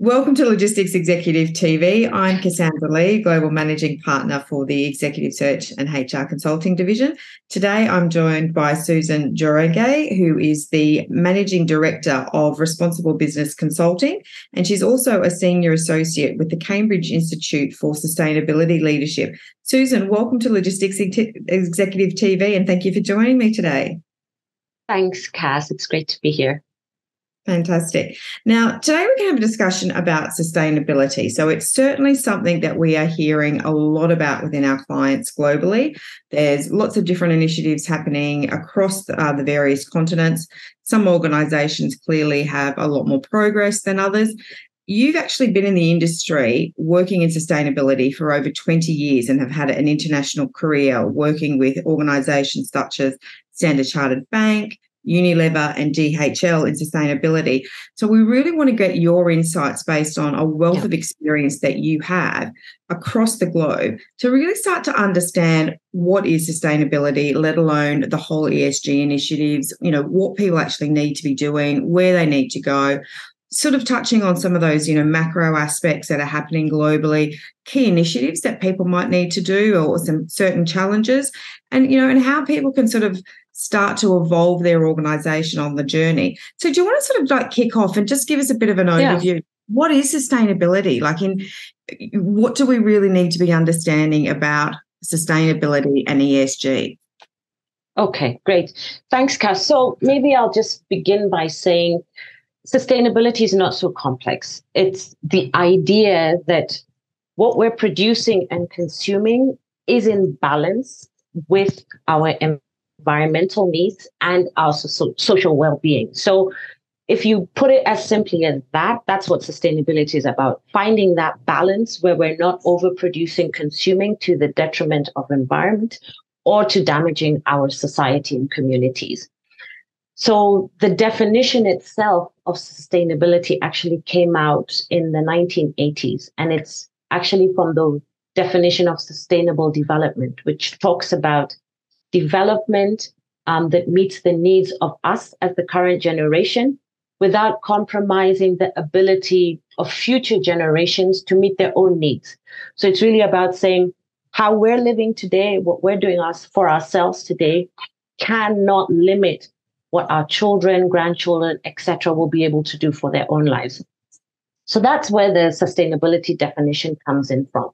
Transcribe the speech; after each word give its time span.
Welcome 0.00 0.36
to 0.36 0.44
Logistics 0.44 0.94
Executive 0.94 1.48
TV. 1.48 2.08
I'm 2.12 2.40
Cassandra 2.40 2.88
Lee, 2.88 3.20
Global 3.20 3.50
Managing 3.50 3.98
Partner 4.02 4.44
for 4.48 4.64
the 4.64 4.84
Executive 4.86 5.34
Search 5.34 5.72
and 5.76 5.92
HR 5.92 6.22
Consulting 6.22 6.76
Division. 6.76 7.16
Today 7.48 7.88
I'm 7.88 8.08
joined 8.08 8.54
by 8.54 8.74
Susan 8.74 9.34
Njoroge, 9.34 10.16
who 10.16 10.38
is 10.38 10.68
the 10.68 11.04
Managing 11.10 11.66
Director 11.66 12.28
of 12.32 12.60
Responsible 12.60 13.14
Business 13.14 13.56
Consulting, 13.56 14.22
and 14.52 14.68
she's 14.68 14.84
also 14.84 15.22
a 15.22 15.30
Senior 15.30 15.72
Associate 15.72 16.38
with 16.38 16.50
the 16.50 16.56
Cambridge 16.56 17.10
Institute 17.10 17.72
for 17.72 17.94
Sustainability 17.94 18.80
Leadership. 18.80 19.34
Susan, 19.62 20.08
welcome 20.08 20.38
to 20.38 20.48
Logistics 20.48 21.00
Executive 21.00 22.12
TV, 22.12 22.56
and 22.56 22.68
thank 22.68 22.84
you 22.84 22.94
for 22.94 23.00
joining 23.00 23.36
me 23.36 23.52
today. 23.52 23.98
Thanks, 24.86 25.28
Cass. 25.28 25.72
It's 25.72 25.88
great 25.88 26.06
to 26.06 26.20
be 26.20 26.30
here. 26.30 26.62
Fantastic. 27.48 28.18
Now, 28.44 28.76
today 28.76 28.98
we're 28.98 29.16
going 29.16 29.18
to 29.20 29.24
have 29.28 29.36
a 29.38 29.40
discussion 29.40 29.90
about 29.92 30.32
sustainability. 30.38 31.30
So, 31.30 31.48
it's 31.48 31.72
certainly 31.72 32.14
something 32.14 32.60
that 32.60 32.76
we 32.76 32.94
are 32.94 33.06
hearing 33.06 33.62
a 33.62 33.70
lot 33.70 34.12
about 34.12 34.42
within 34.42 34.66
our 34.66 34.84
clients 34.84 35.32
globally. 35.34 35.98
There's 36.30 36.70
lots 36.70 36.98
of 36.98 37.06
different 37.06 37.32
initiatives 37.32 37.86
happening 37.86 38.52
across 38.52 39.06
the, 39.06 39.18
uh, 39.18 39.32
the 39.32 39.44
various 39.44 39.88
continents. 39.88 40.46
Some 40.82 41.08
organizations 41.08 41.96
clearly 41.96 42.42
have 42.42 42.74
a 42.76 42.86
lot 42.86 43.06
more 43.06 43.22
progress 43.22 43.80
than 43.80 43.98
others. 43.98 44.34
You've 44.84 45.16
actually 45.16 45.50
been 45.50 45.64
in 45.64 45.74
the 45.74 45.90
industry 45.90 46.74
working 46.76 47.22
in 47.22 47.30
sustainability 47.30 48.14
for 48.14 48.30
over 48.30 48.50
20 48.50 48.92
years 48.92 49.30
and 49.30 49.40
have 49.40 49.50
had 49.50 49.70
an 49.70 49.88
international 49.88 50.50
career 50.50 51.08
working 51.08 51.58
with 51.58 51.78
organizations 51.86 52.68
such 52.70 53.00
as 53.00 53.16
Standard 53.52 53.86
Chartered 53.86 54.28
Bank, 54.28 54.78
Unilever 55.06 55.74
and 55.76 55.94
DHL 55.94 56.66
in 56.66 56.74
sustainability. 56.74 57.62
So 57.94 58.06
we 58.06 58.22
really 58.22 58.52
want 58.52 58.70
to 58.70 58.76
get 58.76 58.98
your 58.98 59.30
insights 59.30 59.82
based 59.82 60.18
on 60.18 60.34
a 60.34 60.44
wealth 60.44 60.84
of 60.84 60.92
experience 60.92 61.60
that 61.60 61.78
you 61.78 62.00
have 62.00 62.52
across 62.90 63.38
the 63.38 63.46
globe 63.46 63.98
to 64.18 64.30
really 64.30 64.54
start 64.54 64.84
to 64.84 64.94
understand 64.94 65.76
what 65.92 66.26
is 66.26 66.48
sustainability, 66.48 67.34
let 67.34 67.58
alone 67.58 68.08
the 68.08 68.16
whole 68.16 68.50
ESG 68.50 69.02
initiatives, 69.02 69.76
you 69.80 69.90
know, 69.90 70.02
what 70.02 70.36
people 70.36 70.58
actually 70.58 70.90
need 70.90 71.14
to 71.14 71.22
be 71.22 71.34
doing, 71.34 71.90
where 71.90 72.12
they 72.12 72.26
need 72.26 72.48
to 72.50 72.60
go, 72.60 73.00
sort 73.50 73.74
of 73.74 73.84
touching 73.84 74.22
on 74.22 74.36
some 74.36 74.54
of 74.54 74.60
those 74.60 74.86
you 74.88 74.94
know 74.94 75.04
macro 75.04 75.56
aspects 75.56 76.08
that 76.08 76.20
are 76.20 76.26
happening 76.26 76.68
globally 76.68 77.34
key 77.64 77.86
initiatives 77.86 78.42
that 78.42 78.60
people 78.60 78.86
might 78.86 79.08
need 79.08 79.30
to 79.30 79.40
do 79.40 79.82
or 79.82 79.98
some 79.98 80.28
certain 80.28 80.66
challenges 80.66 81.32
and 81.70 81.90
you 81.90 81.98
know 81.98 82.08
and 82.08 82.22
how 82.22 82.44
people 82.44 82.72
can 82.72 82.86
sort 82.86 83.04
of 83.04 83.22
start 83.58 83.96
to 83.96 84.16
evolve 84.16 84.62
their 84.62 84.86
organization 84.86 85.58
on 85.58 85.74
the 85.74 85.82
journey. 85.82 86.38
So 86.58 86.72
do 86.72 86.80
you 86.80 86.86
want 86.86 87.00
to 87.00 87.04
sort 87.04 87.22
of 87.22 87.30
like 87.30 87.50
kick 87.50 87.76
off 87.76 87.96
and 87.96 88.06
just 88.06 88.28
give 88.28 88.38
us 88.38 88.50
a 88.50 88.54
bit 88.54 88.68
of 88.68 88.78
an 88.78 88.86
overview? 88.86 89.34
Yeah. 89.34 89.40
What 89.66 89.90
is 89.90 90.14
sustainability? 90.14 91.00
Like 91.00 91.20
in 91.20 91.44
what 92.12 92.54
do 92.54 92.64
we 92.64 92.78
really 92.78 93.08
need 93.08 93.32
to 93.32 93.38
be 93.40 93.52
understanding 93.52 94.28
about 94.28 94.76
sustainability 95.04 96.04
and 96.06 96.20
ESG? 96.20 96.98
Okay, 97.96 98.40
great. 98.46 98.72
Thanks, 99.10 99.36
Cass. 99.36 99.66
So 99.66 99.98
maybe 100.00 100.36
I'll 100.36 100.52
just 100.52 100.88
begin 100.88 101.28
by 101.28 101.48
saying 101.48 102.00
sustainability 102.64 103.40
is 103.40 103.54
not 103.54 103.74
so 103.74 103.90
complex. 103.90 104.62
It's 104.74 105.16
the 105.24 105.50
idea 105.56 106.36
that 106.46 106.80
what 107.34 107.56
we're 107.56 107.72
producing 107.72 108.46
and 108.52 108.70
consuming 108.70 109.58
is 109.88 110.06
in 110.06 110.34
balance 110.40 111.08
with 111.48 111.84
our 112.06 112.34
environmental 113.08 113.70
needs 113.70 114.06
and 114.20 114.48
also 114.56 114.86
so- 114.88 115.14
social 115.16 115.56
well-being. 115.56 116.12
So 116.12 116.52
if 117.08 117.24
you 117.24 117.48
put 117.54 117.70
it 117.70 117.82
as 117.86 118.06
simply 118.06 118.44
as 118.44 118.60
that, 118.72 119.00
that's 119.06 119.30
what 119.30 119.40
sustainability 119.40 120.16
is 120.16 120.26
about. 120.26 120.60
Finding 120.72 121.14
that 121.14 121.44
balance 121.46 122.02
where 122.02 122.16
we're 122.16 122.36
not 122.36 122.60
overproducing, 122.64 123.52
consuming 123.52 124.18
to 124.18 124.36
the 124.36 124.48
detriment 124.48 125.08
of 125.16 125.24
environment 125.30 125.98
or 126.44 126.66
to 126.66 126.84
damaging 126.84 127.42
our 127.46 127.70
society 127.70 128.36
and 128.36 128.50
communities. 128.50 129.28
So 130.16 130.70
the 130.80 130.90
definition 130.90 131.64
itself 131.64 132.30
of 132.44 132.56
sustainability 132.56 133.56
actually 133.62 134.02
came 134.04 134.36
out 134.36 134.74
in 134.90 135.12
the 135.12 135.20
1980s, 135.20 136.28
and 136.36 136.52
it's 136.52 136.90
actually 137.10 137.48
from 137.54 137.74
the 137.74 138.02
definition 138.34 138.86
of 138.86 139.00
sustainable 139.00 139.70
development, 139.70 140.44
which 140.44 140.78
talks 140.78 141.12
about 141.12 141.56
development 142.12 143.10
um, 143.46 143.70
that 143.70 143.88
meets 143.88 144.22
the 144.22 144.32
needs 144.32 144.72
of 144.80 144.96
us 145.04 145.34
as 145.40 145.54
the 145.56 145.64
current 145.64 146.02
generation 146.02 146.78
without 147.20 147.62
compromising 147.62 148.56
the 148.58 148.72
ability 148.78 149.60
of 149.78 149.90
future 149.90 150.38
generations 150.38 151.22
to 151.22 151.34
meet 151.34 151.58
their 151.58 151.72
own 151.74 151.98
needs. 151.98 152.36
So 152.76 152.88
it's 152.88 153.02
really 153.02 153.20
about 153.20 153.54
saying 153.54 153.92
how 154.30 154.54
we're 154.54 154.78
living 154.78 155.14
today, 155.14 155.58
what 155.58 155.82
we're 155.82 155.96
doing 155.98 156.20
us 156.20 156.44
for 156.44 156.68
ourselves 156.68 157.24
today 157.24 157.68
cannot 158.20 158.90
limit 158.90 159.48
what 159.90 160.10
our 160.10 160.26
children, 160.26 160.88
grandchildren, 160.88 161.58
etc. 161.64 162.12
will 162.12 162.28
be 162.28 162.44
able 162.44 162.62
to 162.64 162.76
do 162.76 162.92
for 162.92 163.10
their 163.10 163.26
own 163.30 163.46
lives. 163.46 163.82
So 164.66 164.80
that's 164.80 165.10
where 165.10 165.32
the 165.32 165.48
sustainability 165.48 166.36
definition 166.36 166.96
comes 167.06 167.30
in 167.30 167.46
from. 167.46 167.70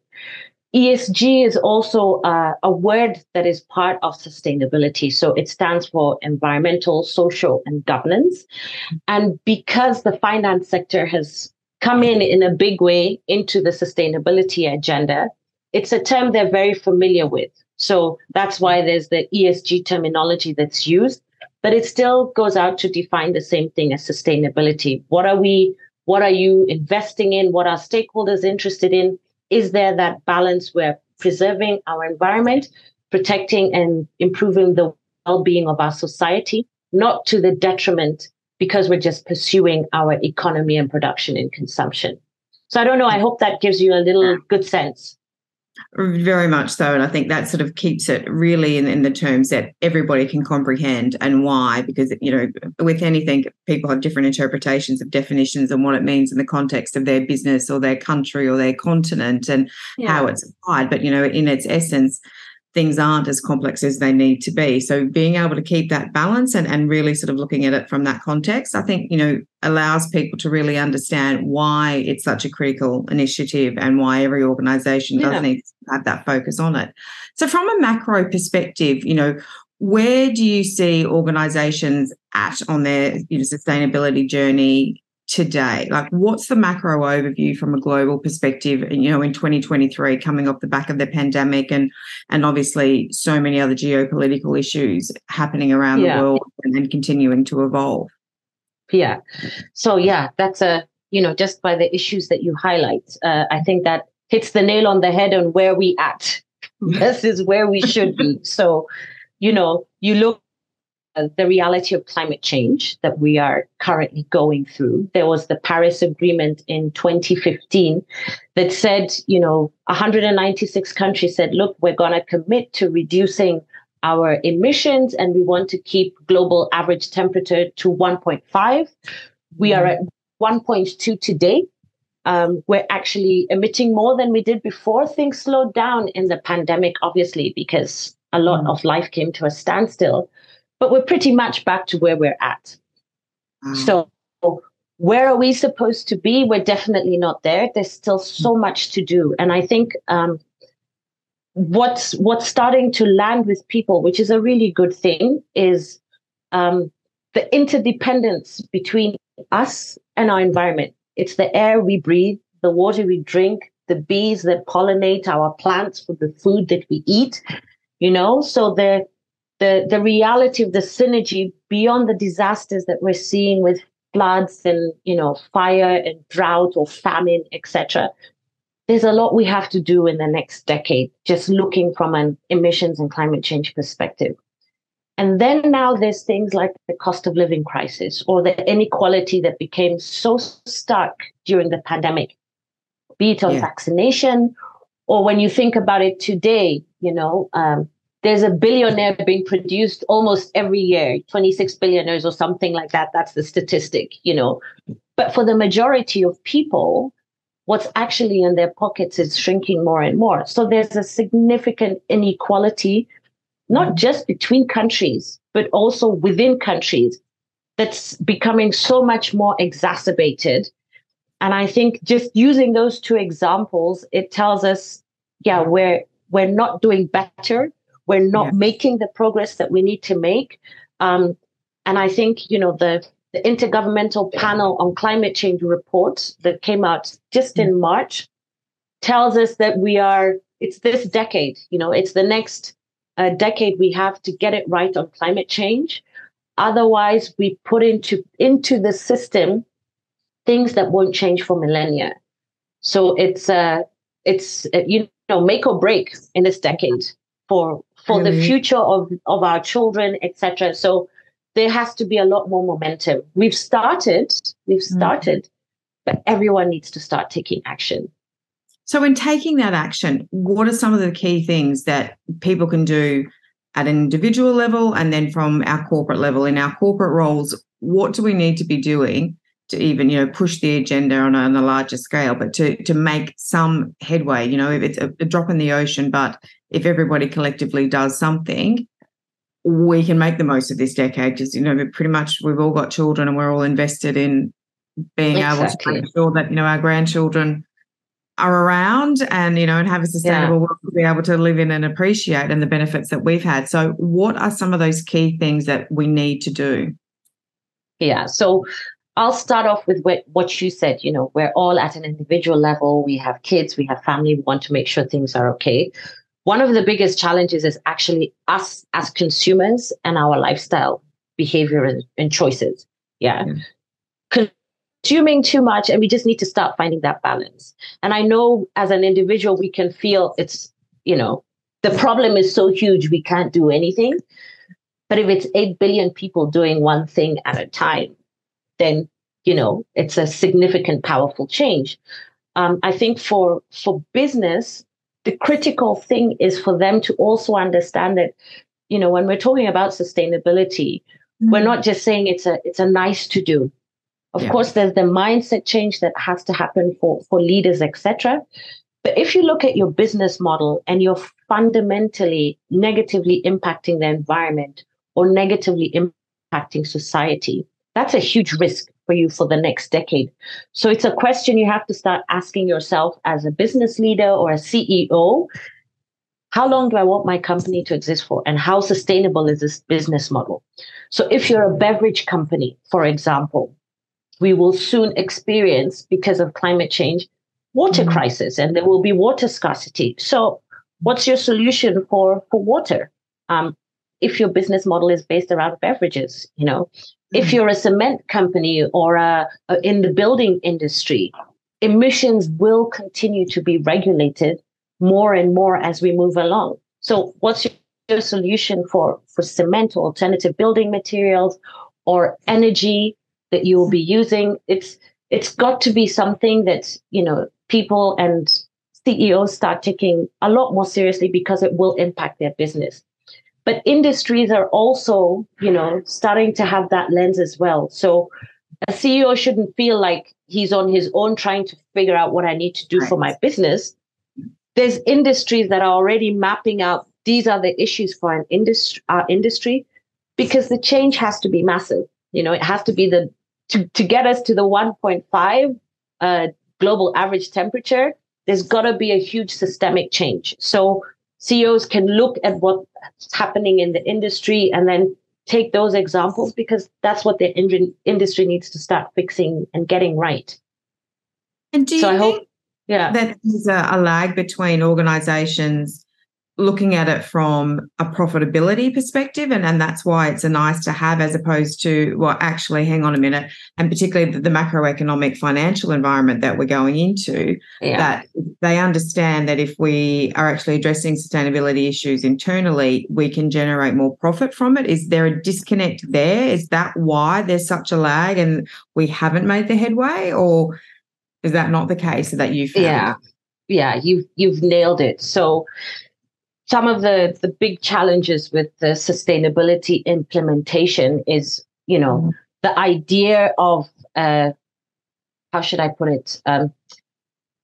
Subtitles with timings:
[0.74, 5.12] ESG is also uh, a word that is part of sustainability.
[5.12, 8.44] So it stands for environmental, social, and governance.
[9.06, 14.72] And because the finance sector has come in in a big way into the sustainability
[14.72, 15.28] agenda,
[15.72, 17.50] it's a term they're very familiar with.
[17.76, 21.22] So that's why there's the ESG terminology that's used,
[21.62, 25.02] but it still goes out to define the same thing as sustainability.
[25.08, 27.52] What are we, what are you investing in?
[27.52, 29.18] What are stakeholders interested in?
[29.54, 32.68] Is there that balance where preserving our environment,
[33.10, 34.92] protecting and improving the
[35.24, 38.28] well-being of our society, not to the detriment
[38.58, 42.18] because we're just pursuing our economy and production and consumption.
[42.66, 43.06] So I don't know.
[43.06, 45.16] I hope that gives you a little good sense.
[45.96, 46.94] Very much so.
[46.94, 50.26] And I think that sort of keeps it really in, in the terms that everybody
[50.26, 52.46] can comprehend and why, because, you know,
[52.78, 56.96] with anything, people have different interpretations of definitions and what it means in the context
[56.96, 60.12] of their business or their country or their continent and yeah.
[60.12, 60.90] how it's applied.
[60.90, 62.20] But, you know, in its essence,
[62.74, 64.80] things aren't as complex as they need to be.
[64.80, 67.88] So being able to keep that balance and, and really sort of looking at it
[67.88, 72.44] from that context, I think, you know, allows people to really understand why it's such
[72.44, 76.92] a critical initiative and why every organization does need to have that focus on it.
[77.36, 79.38] So from a macro perspective, you know,
[79.78, 85.88] where do you see organizations at on their you know, sustainability journey today?
[85.90, 88.82] Like, what's the macro overview from a global perspective?
[88.82, 91.90] And you know, in 2023, coming off the back of the pandemic, and
[92.30, 96.16] and obviously so many other geopolitical issues happening around yeah.
[96.16, 98.08] the world and, and continuing to evolve.
[98.92, 99.20] Yeah.
[99.72, 103.60] So yeah, that's a you know just by the issues that you highlight, uh, I
[103.62, 106.42] think that hits the nail on the head on where we at
[106.80, 108.38] this is where we should be.
[108.42, 108.86] So,
[109.38, 110.42] you know, you look
[111.14, 115.08] the reality of climate change that we are currently going through.
[115.14, 118.04] There was the Paris Agreement in 2015
[118.56, 123.60] that said, you know, 196 countries said, look, we're going to commit to reducing
[124.02, 128.88] our emissions and we want to keep global average temperature to 1.5.
[129.56, 130.00] We are at
[130.42, 131.64] 1.2 today.
[132.26, 135.06] Um, we're actually emitting more than we did before.
[135.06, 138.70] Things slowed down in the pandemic, obviously, because a lot mm.
[138.70, 140.30] of life came to a standstill.
[140.80, 142.76] But we're pretty much back to where we're at.
[143.64, 143.76] Mm.
[143.76, 144.10] So,
[144.98, 146.44] where are we supposed to be?
[146.44, 147.68] We're definitely not there.
[147.74, 150.38] There's still so much to do, and I think um,
[151.54, 156.00] what's what's starting to land with people, which is a really good thing, is
[156.52, 156.90] um,
[157.32, 159.16] the interdependence between
[159.50, 160.94] us and our environment.
[161.16, 166.00] It's the air we breathe, the water we drink, the bees that pollinate our plants
[166.00, 167.42] for the food that we eat.
[168.00, 169.06] You know, so the
[169.64, 173.80] the the reality of the synergy beyond the disasters that we're seeing with
[174.12, 178.10] floods and you know fire and drought or famine, etc
[178.86, 182.36] there's a lot we have to do in the next decade, just looking from an
[182.50, 184.36] emissions and climate change perspective.
[185.16, 189.58] And then now there's things like the cost of living crisis or the inequality that
[189.58, 192.36] became so stark during the pandemic,
[193.16, 193.60] be it on yeah.
[193.60, 194.54] vaccination
[195.06, 197.88] or when you think about it today, you know, um,
[198.24, 203.10] there's a billionaire being produced almost every year, 26 billionaires or something like that.
[203.12, 204.60] That's the statistic, you know.
[205.16, 207.12] But for the majority of people,
[207.66, 210.46] what's actually in their pockets is shrinking more and more.
[210.46, 213.06] So there's a significant inequality,
[213.68, 217.20] not just between countries, but also within countries
[217.76, 220.68] that's becoming so much more exacerbated.
[221.42, 225.02] And I think just using those two examples, it tells us,
[225.44, 227.70] yeah, we're we're not doing better.
[228.06, 228.58] We're not yeah.
[228.58, 230.60] making the progress that we need to make.
[231.00, 231.36] Um,
[231.86, 236.84] and I think, you know, the the Intergovernmental Panel on Climate Change report that came
[236.84, 238.28] out just in March
[239.02, 242.74] tells us that we are, it's this decade, you know, it's the next
[243.18, 246.04] uh, decade we have to get it right on climate change.
[246.58, 249.64] Otherwise, we put into, into the system
[250.46, 252.14] things that won't change for millennia.
[252.82, 253.82] So it's, uh,
[254.24, 257.04] it's uh, you know, make or break in this decade
[257.48, 258.36] for for really?
[258.36, 260.74] the future of, of our children, etc.
[260.74, 261.08] So
[261.54, 263.22] there has to be a lot more momentum.
[263.34, 264.32] We've started,
[264.66, 264.96] we've mm.
[264.96, 265.48] started, mm.
[266.04, 268.10] but everyone needs to start taking action.
[268.86, 272.84] So, in taking that action, what are some of the key things that people can
[272.84, 273.26] do
[273.74, 276.44] at an individual level and then from our corporate level?
[276.44, 279.36] In our corporate roles, what do we need to be doing
[279.68, 282.82] to even, you know, push the agenda on a, on a larger scale, but to
[282.82, 284.46] to make some headway?
[284.46, 286.42] You know, if it's a, a drop in the ocean, but
[286.74, 288.86] if everybody collectively does something,
[289.64, 292.72] we can make the most of this decade because you know pretty much we've all
[292.72, 294.52] got children and we're all invested in
[295.16, 295.62] being exactly.
[295.62, 297.64] able to make sure that you know our grandchildren
[298.36, 300.60] are around and you know and have a sustainable yeah.
[300.60, 303.68] world to be able to live in and appreciate and the benefits that we've had.
[303.68, 306.92] So what are some of those key things that we need to do?
[308.00, 308.66] Yeah so
[309.16, 312.58] i'll start off with what, what you said you know we're all at an individual
[312.58, 313.04] level.
[313.04, 314.34] We have kids we have family.
[314.34, 315.92] We want to make sure things are okay
[316.44, 321.02] one of the biggest challenges is actually us as consumers and our lifestyle
[321.36, 322.86] behavior and, and choices.
[323.18, 323.44] Yeah.
[323.44, 324.48] Mm.
[325.02, 327.74] Consuming too much, and we just need to start finding that balance.
[328.02, 330.72] And I know as an individual, we can feel it's,
[331.04, 331.44] you know,
[331.82, 334.18] the problem is so huge, we can't do anything.
[335.08, 338.16] But if it's 8 billion people doing one thing at a time,
[338.78, 339.08] then,
[339.44, 341.98] you know, it's a significant, powerful change.
[342.56, 344.84] Um, I think for for business,
[345.24, 348.34] the critical thing is for them to also understand that
[348.88, 351.50] you know when we're talking about sustainability mm-hmm.
[351.50, 353.70] we're not just saying it's a it's a nice to do
[354.34, 354.50] of yeah.
[354.50, 358.40] course there's the mindset change that has to happen for for leaders etc
[359.02, 364.84] but if you look at your business model and you're fundamentally negatively impacting the environment
[365.14, 370.30] or negatively impacting society that's a huge risk for you for the next decade.
[370.72, 374.50] So it's a question you have to start asking yourself as a business leader or
[374.50, 375.46] a CEO.
[376.50, 378.42] How long do I want my company to exist for?
[378.46, 380.62] And how sustainable is this business model?
[381.10, 383.74] So if you're a beverage company, for example,
[384.40, 387.26] we will soon experience, because of climate change,
[387.74, 388.12] water mm-hmm.
[388.12, 390.14] crisis and there will be water scarcity.
[390.18, 390.60] So
[391.00, 393.10] what's your solution for, for water?
[393.48, 393.76] Um,
[394.20, 396.88] if your business model is based around beverages, you know,
[397.34, 399.16] if you're a cement company or
[399.82, 401.32] in the building industry,
[401.80, 404.62] emissions will continue to be regulated
[405.00, 406.76] more and more as we move along.
[407.00, 407.74] So, what's your,
[408.08, 411.58] your solution for for cement or alternative building materials
[412.06, 413.16] or energy
[413.50, 414.56] that you will be using?
[414.68, 414.96] It's
[415.30, 418.48] it's got to be something that you know people and
[419.04, 423.02] CEOs start taking a lot more seriously because it will impact their business
[423.64, 428.30] but industries are also you know starting to have that lens as well so
[428.88, 432.54] a ceo shouldn't feel like he's on his own trying to figure out what I
[432.54, 433.08] need to do right.
[433.08, 433.94] for my business.
[434.76, 439.24] There's industries that are already mapping out these are the issues for an industry, our
[439.30, 439.86] industry,
[440.36, 442.04] because the change has to be massive.
[442.32, 443.32] You know, it has to be the
[443.70, 445.80] to, to get us to the 1.5
[446.20, 446.46] uh,
[446.80, 448.12] global average temperature.
[448.46, 450.54] There's got to be a huge systemic change.
[450.58, 451.02] So
[451.44, 452.86] CEOs can look at what's
[453.34, 457.54] happening in the industry and then take those examples because that's what the
[458.06, 460.58] industry needs to start fixing and getting right.
[461.74, 462.48] And do you so I hope,
[462.86, 466.03] yeah, that there's a, a lag between organizations
[466.56, 470.92] looking at it from a profitability perspective and, and that's why it's a nice to
[470.92, 475.36] have as opposed to well actually hang on a minute and particularly the, the macroeconomic
[475.36, 477.96] financial environment that we're going into yeah.
[477.96, 478.26] that
[478.60, 484.16] they understand that if we are actually addressing sustainability issues internally we can generate more
[484.18, 488.38] profit from it is there a disconnect there is that why there's such a lag
[488.38, 490.80] and we haven't made the headway or
[491.42, 492.84] is that not the case that you found?
[492.84, 493.14] yeah
[493.66, 495.64] yeah you've you've nailed it so
[496.66, 502.30] some of the the big challenges with the sustainability implementation is you know mm-hmm.
[502.62, 504.50] the idea of uh,
[505.52, 506.72] how should I put it um,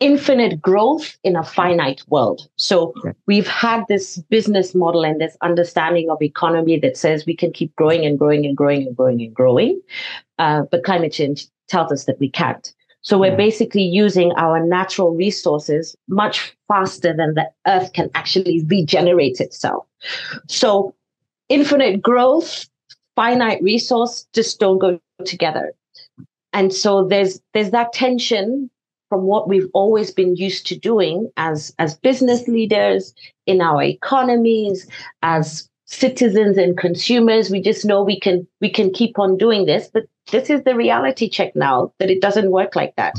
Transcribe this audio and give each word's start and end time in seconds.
infinite 0.00 0.60
growth 0.60 1.18
in 1.22 1.36
a 1.36 1.44
finite 1.44 2.02
world. 2.08 2.48
So 2.56 2.94
we've 3.26 3.46
had 3.46 3.84
this 3.88 4.16
business 4.30 4.74
model 4.74 5.04
and 5.04 5.20
this 5.20 5.36
understanding 5.42 6.08
of 6.10 6.22
economy 6.22 6.78
that 6.80 6.96
says 6.96 7.26
we 7.26 7.36
can 7.36 7.52
keep 7.52 7.76
growing 7.76 8.06
and 8.06 8.18
growing 8.18 8.46
and 8.46 8.56
growing 8.56 8.86
and 8.86 8.96
growing 8.96 9.20
and 9.20 9.34
growing, 9.34 9.80
uh, 10.38 10.62
but 10.70 10.84
climate 10.84 11.12
change 11.12 11.46
tells 11.68 11.92
us 11.92 12.06
that 12.06 12.18
we 12.18 12.30
can't. 12.30 12.72
So 13.02 13.18
we're 13.18 13.32
mm. 13.32 13.38
basically 13.38 13.82
using 13.82 14.32
our 14.36 14.64
natural 14.64 15.14
resources 15.14 15.96
much 16.08 16.54
faster 16.68 17.14
than 17.14 17.34
the 17.34 17.50
earth 17.66 17.92
can 17.92 18.10
actually 18.14 18.64
regenerate 18.66 19.40
itself. 19.40 19.86
So 20.48 20.94
infinite 21.48 22.02
growth, 22.02 22.68
finite 23.16 23.62
resource 23.62 24.26
just 24.34 24.60
don't 24.60 24.78
go 24.78 25.00
together. 25.24 25.72
And 26.52 26.72
so 26.72 27.06
there's 27.06 27.40
there's 27.54 27.70
that 27.70 27.92
tension 27.92 28.70
from 29.08 29.22
what 29.22 29.48
we've 29.48 29.68
always 29.74 30.10
been 30.10 30.36
used 30.36 30.66
to 30.66 30.78
doing 30.78 31.30
as 31.36 31.74
as 31.78 31.96
business 31.96 32.46
leaders 32.48 33.14
in 33.46 33.60
our 33.60 33.82
economies, 33.82 34.86
as 35.22 35.68
citizens 35.90 36.56
and 36.56 36.78
consumers 36.78 37.50
we 37.50 37.60
just 37.60 37.84
know 37.84 38.00
we 38.00 38.18
can 38.18 38.46
we 38.60 38.70
can 38.70 38.92
keep 38.92 39.18
on 39.18 39.36
doing 39.36 39.66
this 39.66 39.90
but 39.92 40.04
this 40.30 40.50
is 40.50 40.62
the 40.64 40.74
reality 40.74 41.28
check 41.28 41.54
now 41.54 41.92
that 41.98 42.10
it 42.10 42.20
doesn't 42.20 42.50
work 42.50 42.76
like 42.76 42.94
that. 42.96 43.14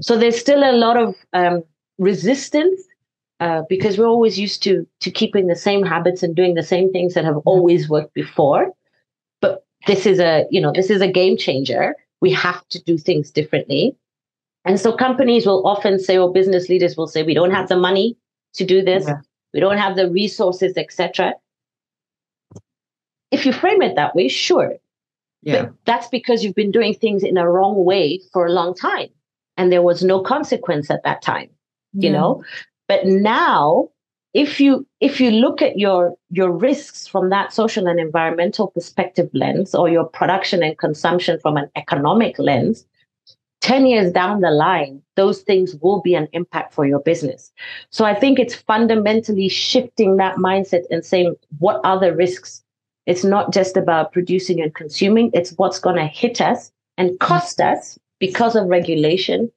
So 0.00 0.16
there's 0.16 0.38
still 0.38 0.62
a 0.62 0.72
lot 0.72 0.96
of 0.96 1.14
um, 1.32 1.62
resistance 1.98 2.80
uh, 3.40 3.62
because 3.68 3.98
we're 3.98 4.06
always 4.06 4.38
used 4.38 4.62
to 4.64 4.86
to 5.00 5.10
keeping 5.10 5.46
the 5.46 5.56
same 5.56 5.84
habits 5.84 6.22
and 6.22 6.34
doing 6.34 6.54
the 6.54 6.62
same 6.62 6.92
things 6.92 7.14
that 7.14 7.24
have 7.24 7.38
always 7.44 7.88
worked 7.88 8.14
before. 8.14 8.72
But 9.40 9.64
this 9.86 10.06
is 10.06 10.18
a 10.20 10.46
you 10.50 10.60
know 10.60 10.72
this 10.72 10.90
is 10.90 11.00
a 11.00 11.10
game 11.10 11.36
changer. 11.36 11.94
We 12.20 12.32
have 12.32 12.66
to 12.68 12.82
do 12.82 12.96
things 12.98 13.30
differently. 13.30 13.96
And 14.64 14.80
so 14.80 14.96
companies 14.96 15.46
will 15.46 15.66
often 15.66 15.98
say 15.98 16.16
or 16.16 16.32
business 16.32 16.70
leaders 16.70 16.96
will 16.96 17.06
say 17.06 17.22
we 17.22 17.34
don't 17.34 17.50
have 17.50 17.68
the 17.68 17.76
money 17.76 18.16
to 18.54 18.64
do 18.64 18.82
this. 18.82 19.04
Yeah. 19.06 19.20
we 19.52 19.60
don't 19.60 19.78
have 19.78 19.94
the 19.96 20.10
resources 20.10 20.76
etc 20.76 21.34
if 23.34 23.44
you 23.44 23.52
frame 23.52 23.82
it 23.82 23.96
that 23.96 24.14
way, 24.14 24.28
sure. 24.28 24.76
Yeah. 25.44 25.66
But 25.66 25.74
that's 25.84 26.08
because 26.08 26.42
you've 26.42 26.54
been 26.54 26.70
doing 26.70 26.94
things 26.94 27.22
in 27.22 27.36
a 27.36 27.48
wrong 27.48 27.84
way 27.84 28.20
for 28.32 28.46
a 28.46 28.52
long 28.52 28.74
time. 28.74 29.08
And 29.56 29.70
there 29.70 29.82
was 29.82 30.02
no 30.02 30.20
consequence 30.20 30.90
at 30.90 31.04
that 31.04 31.22
time, 31.22 31.48
you 31.92 32.10
yeah. 32.10 32.12
know? 32.12 32.44
But 32.88 33.06
now, 33.06 33.90
if 34.34 34.60
you 34.60 34.86
if 35.00 35.20
you 35.20 35.30
look 35.30 35.62
at 35.62 35.78
your 35.78 36.16
your 36.30 36.50
risks 36.50 37.06
from 37.06 37.30
that 37.30 37.52
social 37.52 37.86
and 37.86 38.00
environmental 38.00 38.68
perspective 38.68 39.30
lens 39.32 39.74
or 39.74 39.88
your 39.88 40.04
production 40.04 40.62
and 40.62 40.76
consumption 40.76 41.38
from 41.40 41.56
an 41.56 41.70
economic 41.76 42.38
lens 42.38 42.84
10 43.60 43.86
years 43.86 44.12
down 44.12 44.40
the 44.40 44.50
line 44.50 45.00
those 45.14 45.42
things 45.42 45.76
will 45.76 46.02
be 46.02 46.14
an 46.14 46.26
impact 46.32 46.74
for 46.74 46.84
your 46.84 46.98
business 46.98 47.52
so 47.90 48.04
i 48.04 48.12
think 48.12 48.40
it's 48.40 48.54
fundamentally 48.54 49.48
shifting 49.48 50.16
that 50.16 50.36
mindset 50.36 50.82
and 50.90 51.04
saying 51.04 51.36
what 51.58 51.80
are 51.84 52.00
the 52.00 52.12
risks 52.12 52.63
it's 53.06 53.24
not 53.24 53.52
just 53.52 53.76
about 53.76 54.12
producing 54.12 54.60
and 54.60 54.74
consuming, 54.74 55.30
it's 55.34 55.52
what's 55.52 55.78
going 55.78 55.96
to 55.96 56.06
hit 56.06 56.40
us 56.40 56.72
and 56.96 57.18
cost 57.20 57.60
us 57.60 57.98
because 58.18 58.56
of 58.56 58.66
regulation, 58.66 59.50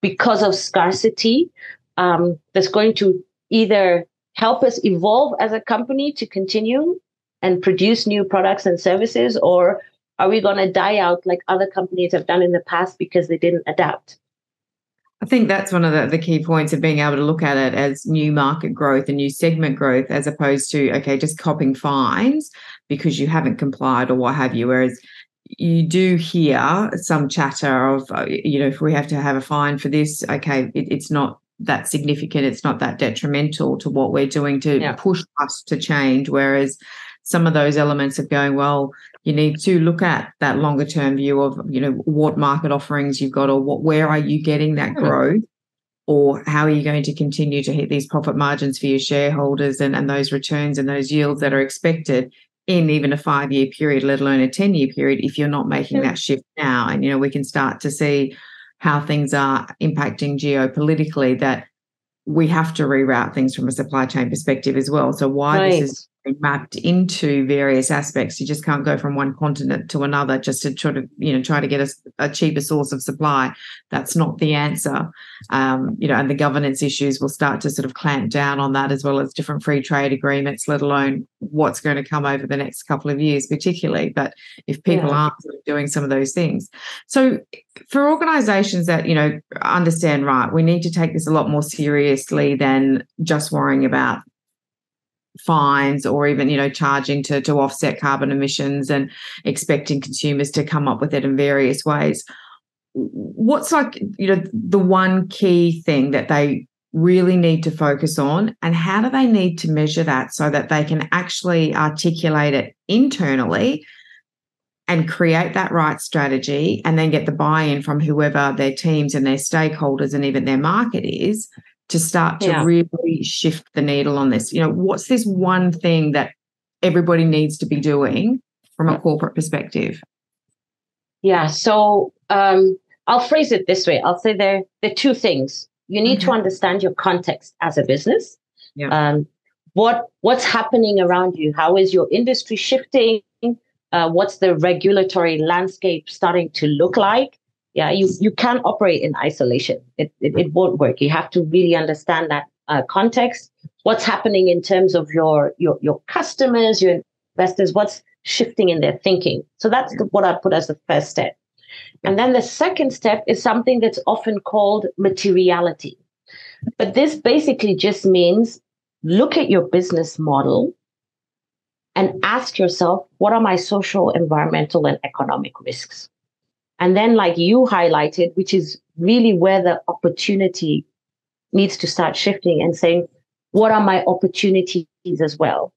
because 0.00 0.42
of 0.42 0.54
scarcity, 0.54 1.50
um, 1.96 2.38
that's 2.52 2.68
going 2.68 2.94
to 2.94 3.22
either 3.50 4.06
help 4.34 4.62
us 4.62 4.82
evolve 4.84 5.34
as 5.40 5.52
a 5.52 5.60
company 5.60 6.12
to 6.12 6.26
continue 6.26 6.98
and 7.42 7.62
produce 7.62 8.06
new 8.06 8.24
products 8.24 8.64
and 8.64 8.80
services, 8.80 9.36
or 9.36 9.82
are 10.18 10.28
we 10.28 10.40
going 10.40 10.56
to 10.56 10.72
die 10.72 10.98
out 10.98 11.26
like 11.26 11.40
other 11.48 11.66
companies 11.66 12.12
have 12.12 12.26
done 12.26 12.42
in 12.42 12.52
the 12.52 12.60
past 12.60 12.98
because 12.98 13.28
they 13.28 13.36
didn't 13.36 13.64
adapt? 13.66 14.18
I 15.22 15.26
think 15.26 15.48
that's 15.48 15.72
one 15.72 15.84
of 15.84 15.92
the, 15.92 16.06
the 16.06 16.18
key 16.18 16.44
points 16.44 16.72
of 16.72 16.80
being 16.80 16.98
able 16.98 17.16
to 17.16 17.24
look 17.24 17.42
at 17.42 17.56
it 17.56 17.74
as 17.74 18.04
new 18.04 18.30
market 18.32 18.74
growth 18.74 19.08
and 19.08 19.16
new 19.16 19.30
segment 19.30 19.76
growth, 19.76 20.06
as 20.10 20.26
opposed 20.26 20.70
to, 20.72 20.92
okay, 20.92 21.16
just 21.16 21.38
copping 21.38 21.74
fines 21.74 22.50
because 22.88 23.18
you 23.18 23.26
haven't 23.26 23.56
complied 23.56 24.10
or 24.10 24.14
what 24.14 24.34
have 24.34 24.54
you. 24.54 24.68
Whereas 24.68 25.00
you 25.46 25.82
do 25.86 26.16
hear 26.16 26.90
some 26.96 27.28
chatter 27.28 27.88
of, 27.88 28.10
uh, 28.10 28.26
you 28.28 28.58
know, 28.58 28.66
if 28.66 28.80
we 28.80 28.92
have 28.92 29.06
to 29.08 29.16
have 29.16 29.36
a 29.36 29.40
fine 29.40 29.78
for 29.78 29.88
this, 29.88 30.24
okay, 30.28 30.70
it, 30.74 30.88
it's 30.90 31.10
not 31.10 31.38
that 31.60 31.88
significant. 31.88 32.44
It's 32.44 32.64
not 32.64 32.78
that 32.80 32.98
detrimental 32.98 33.78
to 33.78 33.90
what 33.90 34.12
we're 34.12 34.26
doing 34.26 34.60
to 34.60 34.80
yeah. 34.80 34.94
push 34.96 35.22
us 35.40 35.62
to 35.66 35.78
change. 35.78 36.28
Whereas 36.28 36.78
some 37.22 37.46
of 37.46 37.54
those 37.54 37.76
elements 37.76 38.18
of 38.18 38.28
going, 38.28 38.54
well, 38.54 38.92
you 39.24 39.32
need 39.32 39.58
to 39.60 39.80
look 39.80 40.02
at 40.02 40.32
that 40.40 40.58
longer 40.58 40.84
term 40.84 41.16
view 41.16 41.40
of, 41.40 41.58
you 41.68 41.80
know, 41.80 41.92
what 41.92 42.36
market 42.36 42.72
offerings 42.72 43.20
you've 43.20 43.32
got 43.32 43.50
or 43.50 43.60
what 43.60 43.82
where 43.82 44.08
are 44.08 44.18
you 44.18 44.42
getting 44.42 44.74
that 44.74 44.94
growth? 44.94 45.42
Or 46.06 46.44
how 46.46 46.66
are 46.66 46.70
you 46.70 46.82
going 46.82 47.02
to 47.04 47.14
continue 47.14 47.62
to 47.62 47.72
hit 47.72 47.88
these 47.88 48.06
profit 48.06 48.36
margins 48.36 48.78
for 48.78 48.86
your 48.86 48.98
shareholders 48.98 49.80
and, 49.80 49.96
and 49.96 50.10
those 50.10 50.32
returns 50.32 50.76
and 50.76 50.86
those 50.86 51.10
yields 51.10 51.40
that 51.40 51.54
are 51.54 51.62
expected 51.62 52.30
in 52.66 52.90
even 52.90 53.12
a 53.12 53.16
five 53.16 53.52
year 53.52 53.66
period, 53.66 54.02
let 54.02 54.20
alone 54.20 54.40
a 54.40 54.48
10 54.48 54.74
year 54.74 54.88
period, 54.88 55.20
if 55.22 55.38
you're 55.38 55.48
not 55.48 55.68
making 55.68 56.00
that 56.02 56.18
shift 56.18 56.44
now. 56.56 56.88
And, 56.88 57.04
you 57.04 57.10
know, 57.10 57.18
we 57.18 57.30
can 57.30 57.44
start 57.44 57.80
to 57.80 57.90
see 57.90 58.36
how 58.78 59.00
things 59.00 59.34
are 59.34 59.66
impacting 59.82 60.38
geopolitically 60.38 61.38
that 61.40 61.66
we 62.26 62.48
have 62.48 62.72
to 62.74 62.84
reroute 62.84 63.34
things 63.34 63.54
from 63.54 63.68
a 63.68 63.72
supply 63.72 64.06
chain 64.06 64.30
perspective 64.30 64.76
as 64.76 64.90
well. 64.90 65.12
So, 65.12 65.28
why 65.28 65.58
right. 65.58 65.70
this 65.70 65.90
is 65.90 66.08
mapped 66.40 66.76
into 66.76 67.46
various 67.46 67.90
aspects. 67.90 68.40
You 68.40 68.46
just 68.46 68.64
can't 68.64 68.84
go 68.84 68.96
from 68.96 69.14
one 69.14 69.34
continent 69.34 69.90
to 69.90 70.02
another 70.04 70.38
just 70.38 70.62
to 70.62 70.74
try 70.74 70.92
to, 70.92 71.08
you 71.18 71.32
know, 71.32 71.42
try 71.42 71.60
to 71.60 71.66
get 71.66 71.80
a, 71.80 71.94
a 72.18 72.28
cheaper 72.28 72.60
source 72.60 72.92
of 72.92 73.02
supply. 73.02 73.52
That's 73.90 74.16
not 74.16 74.38
the 74.38 74.54
answer. 74.54 75.10
Um, 75.50 75.96
you 75.98 76.08
know, 76.08 76.14
and 76.14 76.30
the 76.30 76.34
governance 76.34 76.82
issues 76.82 77.20
will 77.20 77.28
start 77.28 77.60
to 77.62 77.70
sort 77.70 77.84
of 77.84 77.94
clamp 77.94 78.30
down 78.30 78.60
on 78.60 78.72
that 78.72 78.92
as 78.92 79.04
well 79.04 79.20
as 79.20 79.34
different 79.34 79.62
free 79.62 79.82
trade 79.82 80.12
agreements, 80.12 80.68
let 80.68 80.82
alone 80.82 81.26
what's 81.40 81.80
going 81.80 81.96
to 81.96 82.08
come 82.08 82.24
over 82.24 82.46
the 82.46 82.56
next 82.56 82.84
couple 82.84 83.10
of 83.10 83.20
years, 83.20 83.46
particularly. 83.46 84.08
But 84.08 84.34
if 84.66 84.82
people 84.82 85.10
yeah. 85.10 85.16
aren't 85.16 85.34
doing 85.66 85.86
some 85.86 86.04
of 86.04 86.10
those 86.10 86.32
things. 86.32 86.70
So 87.06 87.40
for 87.88 88.10
organizations 88.10 88.86
that, 88.86 89.06
you 89.06 89.14
know, 89.14 89.40
understand, 89.62 90.24
right, 90.24 90.52
we 90.52 90.62
need 90.62 90.82
to 90.82 90.90
take 90.90 91.12
this 91.12 91.26
a 91.26 91.32
lot 91.32 91.50
more 91.50 91.62
seriously 91.62 92.54
than 92.54 93.06
just 93.22 93.52
worrying 93.52 93.84
about 93.84 94.20
fines 95.40 96.06
or 96.06 96.26
even 96.26 96.48
you 96.48 96.56
know 96.56 96.68
charging 96.68 97.22
to 97.24 97.40
to 97.40 97.58
offset 97.58 98.00
carbon 98.00 98.30
emissions 98.30 98.90
and 98.90 99.10
expecting 99.44 100.00
consumers 100.00 100.50
to 100.52 100.64
come 100.64 100.88
up 100.88 101.00
with 101.00 101.14
it 101.14 101.24
in 101.24 101.36
various 101.36 101.84
ways. 101.84 102.24
What's 102.92 103.72
like 103.72 104.00
you 104.18 104.28
know 104.28 104.42
the 104.52 104.78
one 104.78 105.28
key 105.28 105.82
thing 105.82 106.12
that 106.12 106.28
they 106.28 106.66
really 106.92 107.36
need 107.36 107.64
to 107.64 107.70
focus 107.72 108.18
on 108.20 108.56
and 108.62 108.74
how 108.74 109.02
do 109.02 109.10
they 109.10 109.26
need 109.26 109.58
to 109.58 109.70
measure 109.70 110.04
that 110.04 110.32
so 110.32 110.48
that 110.48 110.68
they 110.68 110.84
can 110.84 111.08
actually 111.10 111.74
articulate 111.74 112.54
it 112.54 112.76
internally 112.86 113.84
and 114.86 115.08
create 115.08 115.54
that 115.54 115.72
right 115.72 116.00
strategy 116.00 116.80
and 116.84 116.96
then 116.96 117.10
get 117.10 117.26
the 117.26 117.32
buy-in 117.32 117.82
from 117.82 117.98
whoever 117.98 118.54
their 118.56 118.72
teams 118.72 119.14
and 119.14 119.26
their 119.26 119.36
stakeholders 119.36 120.14
and 120.14 120.24
even 120.24 120.44
their 120.44 120.58
market 120.58 121.04
is 121.04 121.48
to 121.88 121.98
start 121.98 122.40
to 122.40 122.48
yeah. 122.48 122.64
really 122.64 123.22
shift 123.22 123.66
the 123.74 123.82
needle 123.82 124.18
on 124.18 124.30
this. 124.30 124.52
You 124.52 124.60
know 124.60 124.70
what's 124.70 125.08
this 125.08 125.24
one 125.24 125.72
thing 125.72 126.12
that 126.12 126.32
everybody 126.82 127.24
needs 127.24 127.58
to 127.58 127.66
be 127.66 127.80
doing 127.80 128.40
from 128.76 128.88
a 128.88 128.98
corporate 128.98 129.34
perspective? 129.34 130.00
Yeah 131.22 131.46
so 131.46 132.12
um, 132.30 132.78
i'll 133.06 133.20
phrase 133.20 133.52
it 133.52 133.66
this 133.66 133.86
way. 133.86 134.00
I'll 134.02 134.18
say 134.18 134.36
there 134.36 134.62
there 134.82 134.90
are 134.90 134.94
two 134.94 135.14
things. 135.14 135.68
You 135.88 136.00
need 136.00 136.20
mm-hmm. 136.20 136.30
to 136.30 136.34
understand 136.34 136.82
your 136.82 136.94
context 136.94 137.54
as 137.60 137.78
a 137.78 137.84
business. 137.84 138.36
Yeah. 138.74 138.88
um, 138.88 139.26
what 139.74 140.06
what's 140.22 140.44
happening 140.44 141.00
around 141.00 141.36
you? 141.36 141.52
How 141.54 141.76
is 141.76 141.92
your 141.92 142.08
industry 142.10 142.56
shifting? 142.56 143.20
Uh, 143.92 144.10
what's 144.10 144.38
the 144.38 144.56
regulatory 144.56 145.38
landscape 145.38 146.10
starting 146.10 146.50
to 146.50 146.66
look 146.66 146.96
like 146.96 147.38
yeah 147.74 147.90
you 147.90 148.08
you 148.20 148.30
can't 148.30 148.62
operate 148.64 149.02
in 149.02 149.14
isolation. 149.16 149.78
It, 149.98 150.12
it, 150.20 150.36
it 150.38 150.52
won't 150.52 150.78
work. 150.78 151.00
You 151.00 151.10
have 151.10 151.30
to 151.30 151.42
really 151.42 151.74
understand 151.74 152.30
that 152.30 152.44
uh, 152.68 152.82
context. 152.88 153.50
What's 153.82 154.04
happening 154.04 154.48
in 154.48 154.62
terms 154.62 154.94
of 154.94 155.10
your 155.10 155.52
your 155.58 155.78
your 155.82 156.00
customers 156.08 156.82
your 156.82 157.00
investors 157.36 157.72
what's 157.72 158.02
shifting 158.22 158.70
in 158.70 158.80
their 158.80 158.98
thinking. 159.04 159.42
So 159.58 159.68
that's 159.68 159.94
the, 159.96 160.04
what 160.06 160.24
i 160.24 160.34
put 160.42 160.52
as 160.52 160.66
the 160.66 160.78
first 160.88 161.10
step. 161.10 161.36
And 162.04 162.18
then 162.18 162.32
the 162.32 162.42
second 162.42 162.92
step 162.92 163.24
is 163.26 163.42
something 163.42 163.80
that's 163.80 163.98
often 164.06 164.40
called 164.40 164.86
materiality. 164.96 165.98
But 166.78 166.94
this 166.94 167.16
basically 167.16 167.74
just 167.74 168.06
means 168.06 168.60
look 169.02 169.36
at 169.36 169.50
your 169.50 169.68
business 169.68 170.18
model 170.18 170.72
and 171.94 172.14
ask 172.24 172.58
yourself 172.58 173.06
what 173.18 173.32
are 173.32 173.40
my 173.40 173.56
social, 173.56 174.10
environmental, 174.10 174.86
and 174.86 174.98
economic 175.04 175.60
risks? 175.60 176.08
And 176.78 176.96
then, 176.96 177.14
like 177.14 177.38
you 177.38 177.66
highlighted, 177.70 178.36
which 178.36 178.52
is 178.52 178.80
really 178.98 179.36
where 179.36 179.62
the 179.62 179.80
opportunity 179.88 180.84
needs 181.52 181.76
to 181.78 181.86
start 181.86 182.16
shifting 182.16 182.60
and 182.62 182.76
saying, 182.76 183.06
what 183.52 183.70
are 183.70 183.80
my 183.80 184.04
opportunities 184.06 184.86
as 185.22 185.38
well? 185.38 185.72